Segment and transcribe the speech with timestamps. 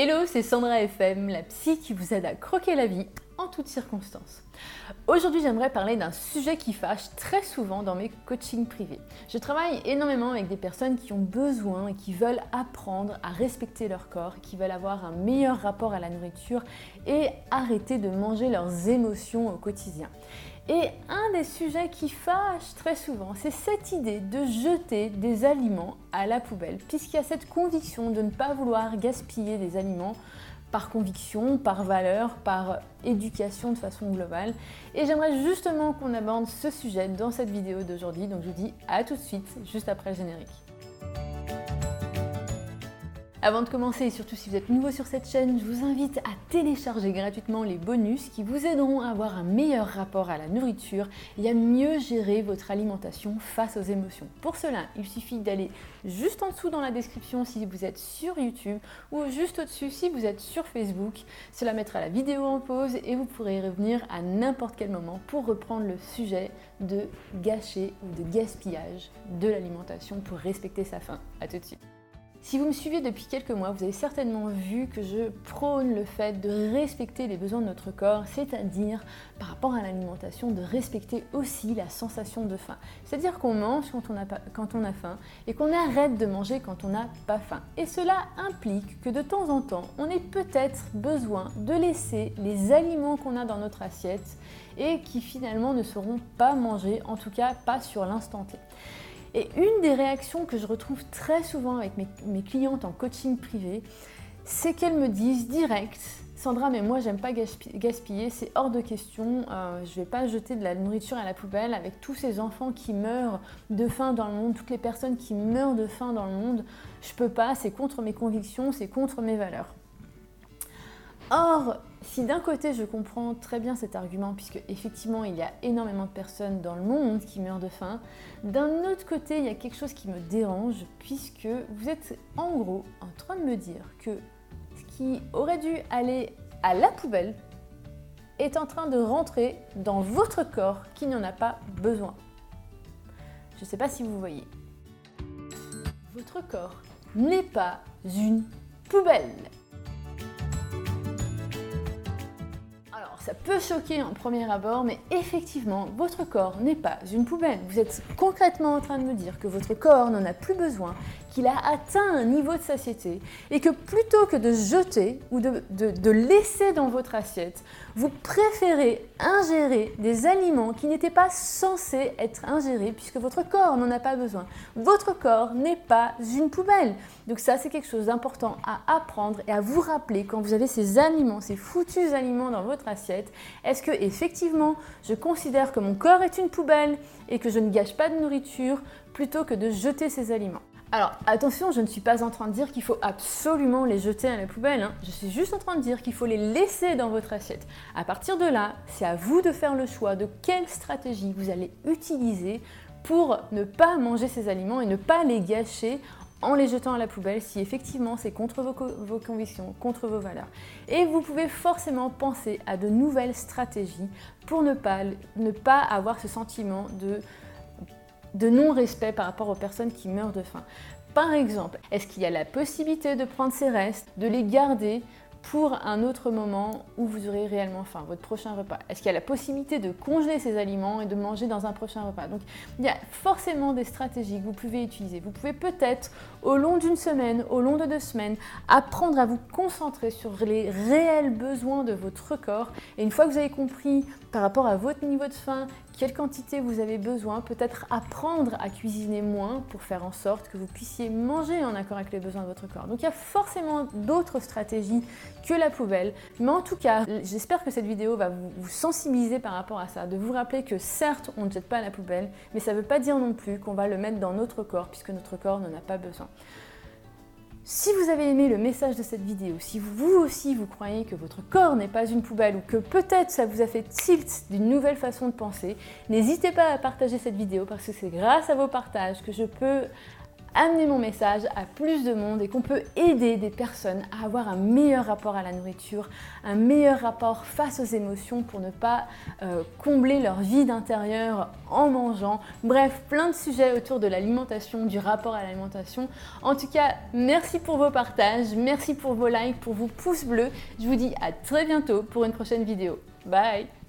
[0.00, 3.68] Hello, c'est Sandra FM, la psy qui vous aide à croquer la vie en toutes
[3.68, 4.42] circonstances.
[5.06, 9.00] Aujourd'hui, j'aimerais parler d'un sujet qui fâche très souvent dans mes coachings privés.
[9.28, 13.88] Je travaille énormément avec des personnes qui ont besoin et qui veulent apprendre à respecter
[13.88, 16.62] leur corps, qui veulent avoir un meilleur rapport à la nourriture
[17.06, 20.10] et arrêter de manger leurs émotions au quotidien.
[20.70, 25.96] Et un des sujets qui fâche très souvent, c'est cette idée de jeter des aliments
[26.12, 30.14] à la poubelle, puisqu'il y a cette conviction de ne pas vouloir gaspiller des aliments
[30.70, 34.54] par conviction, par valeur, par éducation de façon globale.
[34.94, 38.74] Et j'aimerais justement qu'on aborde ce sujet dans cette vidéo d'aujourd'hui, donc je vous dis
[38.86, 40.48] à tout de suite, juste après le générique.
[43.40, 46.18] Avant de commencer, et surtout si vous êtes nouveau sur cette chaîne, je vous invite
[46.18, 50.48] à télécharger gratuitement les bonus qui vous aideront à avoir un meilleur rapport à la
[50.48, 51.08] nourriture
[51.40, 54.26] et à mieux gérer votre alimentation face aux émotions.
[54.40, 55.70] Pour cela, il suffit d'aller
[56.04, 58.80] juste en dessous dans la description si vous êtes sur YouTube
[59.12, 61.20] ou juste au-dessus si vous êtes sur Facebook.
[61.52, 65.46] Cela mettra la vidéo en pause et vous pourrez revenir à n'importe quel moment pour
[65.46, 67.02] reprendre le sujet de
[67.40, 71.20] gâcher ou de gaspillage de l'alimentation pour respecter sa faim.
[71.40, 71.87] A tout de suite.
[72.40, 76.04] Si vous me suivez depuis quelques mois, vous avez certainement vu que je prône le
[76.04, 79.04] fait de respecter les besoins de notre corps, c'est-à-dire
[79.38, 82.78] par rapport à l'alimentation, de respecter aussi la sensation de faim.
[83.04, 87.08] C'est-à-dire qu'on mange quand on, a faim et qu'on arrête de manger quand on n'a
[87.26, 87.60] pas faim.
[87.76, 92.72] Et cela implique que de temps en temps, on ait peut-être besoin de laisser les
[92.72, 94.38] aliments qu'on a dans notre assiette
[94.78, 98.56] et qui finalement ne seront pas mangés, en tout cas pas sur l'instant T.
[99.34, 103.82] Et une des réactions que je retrouve très souvent avec mes, clientes en coaching privé,
[104.44, 106.00] c'est qu'elles me disent direct,
[106.36, 110.56] Sandra, mais moi j'aime pas gaspiller, c'est hors de question, euh, je vais pas jeter
[110.56, 113.40] de la nourriture à la poubelle avec tous ces enfants qui meurent
[113.70, 116.64] de faim dans le monde, toutes les personnes qui meurent de faim dans le monde,
[117.02, 119.74] je peux pas, c'est contre mes convictions, c'est contre mes valeurs.
[121.30, 125.52] Or, si d'un côté je comprends très bien cet argument, puisque effectivement il y a
[125.62, 128.00] énormément de personnes dans le monde qui meurent de faim,
[128.44, 132.56] d'un autre côté il y a quelque chose qui me dérange, puisque vous êtes en
[132.56, 134.18] gros en train de me dire que
[134.76, 137.34] ce qui aurait dû aller à la poubelle
[138.38, 142.14] est en train de rentrer dans votre corps qui n'en a pas besoin.
[143.56, 144.46] Je ne sais pas si vous voyez.
[146.14, 146.76] Votre corps
[147.14, 148.44] n'est pas une
[148.88, 149.34] poubelle.
[153.28, 157.58] Ça peut choquer en premier abord, mais effectivement, votre corps n'est pas une poubelle.
[157.68, 160.94] Vous êtes concrètement en train de me dire que votre corps n'en a plus besoin,
[161.28, 165.62] qu'il a atteint un niveau de satiété, et que plutôt que de jeter ou de,
[165.68, 167.62] de laisser dans votre assiette,
[167.96, 173.90] vous préférez ingérer des aliments qui n'étaient pas censés être ingérés puisque votre corps n'en
[173.90, 174.46] a pas besoin.
[174.74, 176.94] Votre corps n'est pas une poubelle.
[177.28, 180.66] Donc ça, c'est quelque chose d'important à apprendre et à vous rappeler quand vous avez
[180.66, 183.30] ces aliments, ces foutus aliments dans votre assiette.
[183.64, 186.96] Est-ce que effectivement, je considère que mon corps est une poubelle
[187.28, 188.80] et que je ne gâche pas de nourriture
[189.12, 190.62] plutôt que de jeter ces aliments?
[190.90, 194.28] Alors attention, je ne suis pas en train de dire qu'il faut absolument les jeter
[194.28, 194.94] à la poubelle, hein.
[195.02, 197.66] je suis juste en train de dire qu'il faut les laisser dans votre assiette.
[197.94, 201.50] À partir de là, c'est à vous de faire le choix de quelle stratégie vous
[201.50, 202.62] allez utiliser
[203.02, 206.00] pour ne pas manger ces aliments et ne pas les gâcher
[206.42, 210.48] en les jetant à la poubelle si effectivement c'est contre vos, convictions, contre vos valeurs.
[210.88, 214.08] Et vous pouvez forcément penser à de nouvelles stratégies
[214.46, 216.86] pour ne pas, avoir ce sentiment
[218.34, 220.64] de non-respect par rapport aux personnes qui meurent de faim.
[221.14, 225.02] Par exemple, est-ce qu'il y a la possibilité de prendre ces restes, de les garder
[225.50, 229.10] pour un autre moment où vous aurez réellement faim, votre prochain repas Est-ce qu'il y
[229.10, 232.26] a la possibilité de congeler ces aliments et de manger dans un prochain repas?
[232.28, 232.40] Donc
[232.78, 235.20] il y a forcément des stratégies que vous pouvez utiliser.
[235.20, 236.10] Vous pouvez peut-être
[236.42, 238.36] au long d'une semaine, au long de deux semaines,
[238.68, 242.70] apprendre à vous concentrer sur les réels besoins de votre corps.
[242.98, 245.66] Et une fois que vous avez compris par rapport à votre niveau de faim
[245.98, 250.56] quelle quantité vous avez besoin, peut-être apprendre à cuisiner moins pour faire en sorte que
[250.56, 252.86] vous puissiez manger en accord avec les besoins de votre corps.
[252.86, 255.02] Donc il y a forcément d'autres stratégies
[255.54, 259.78] la poubelle, mais en tout cas, j'espère que cette vidéo va vous, sensibiliser par rapport
[259.78, 262.72] à ça, de vous rappeler que certes, on ne jette pas la poubelle, mais ça
[262.72, 265.36] ne veut pas dire non plus qu'on va le mettre dans notre corps, puisque notre
[265.36, 266.28] corps n'en a pas besoin.
[267.70, 271.14] Si vous avez aimé le message de cette vidéo, si vous aussi vous croyez que
[271.14, 274.70] votre corps n'est pas une poubelle ou que peut-être ça vous a fait tilt d'une
[274.70, 275.76] nouvelle façon de penser,
[276.08, 279.44] n'hésitez pas à partager cette vidéo parce que c'est grâce à vos partages que je
[279.44, 279.82] peux
[280.54, 284.48] amener mon message à plus de monde et qu'on peut aider des personnes à avoir
[284.48, 286.08] un meilleur rapport à la nourriture,
[286.44, 289.04] un meilleur rapport face aux émotions pour ne pas
[289.42, 292.40] euh, combler leur vide intérieur en mangeant.
[292.64, 296.08] Bref, plein de sujets autour de l'alimentation, du rapport à l'alimentation.
[296.42, 300.50] En tout cas, merci pour vos partages, merci pour vos likes, pour vos pouces bleus.
[300.80, 302.98] Je vous dis à très bientôt pour une prochaine vidéo.
[303.26, 303.87] Bye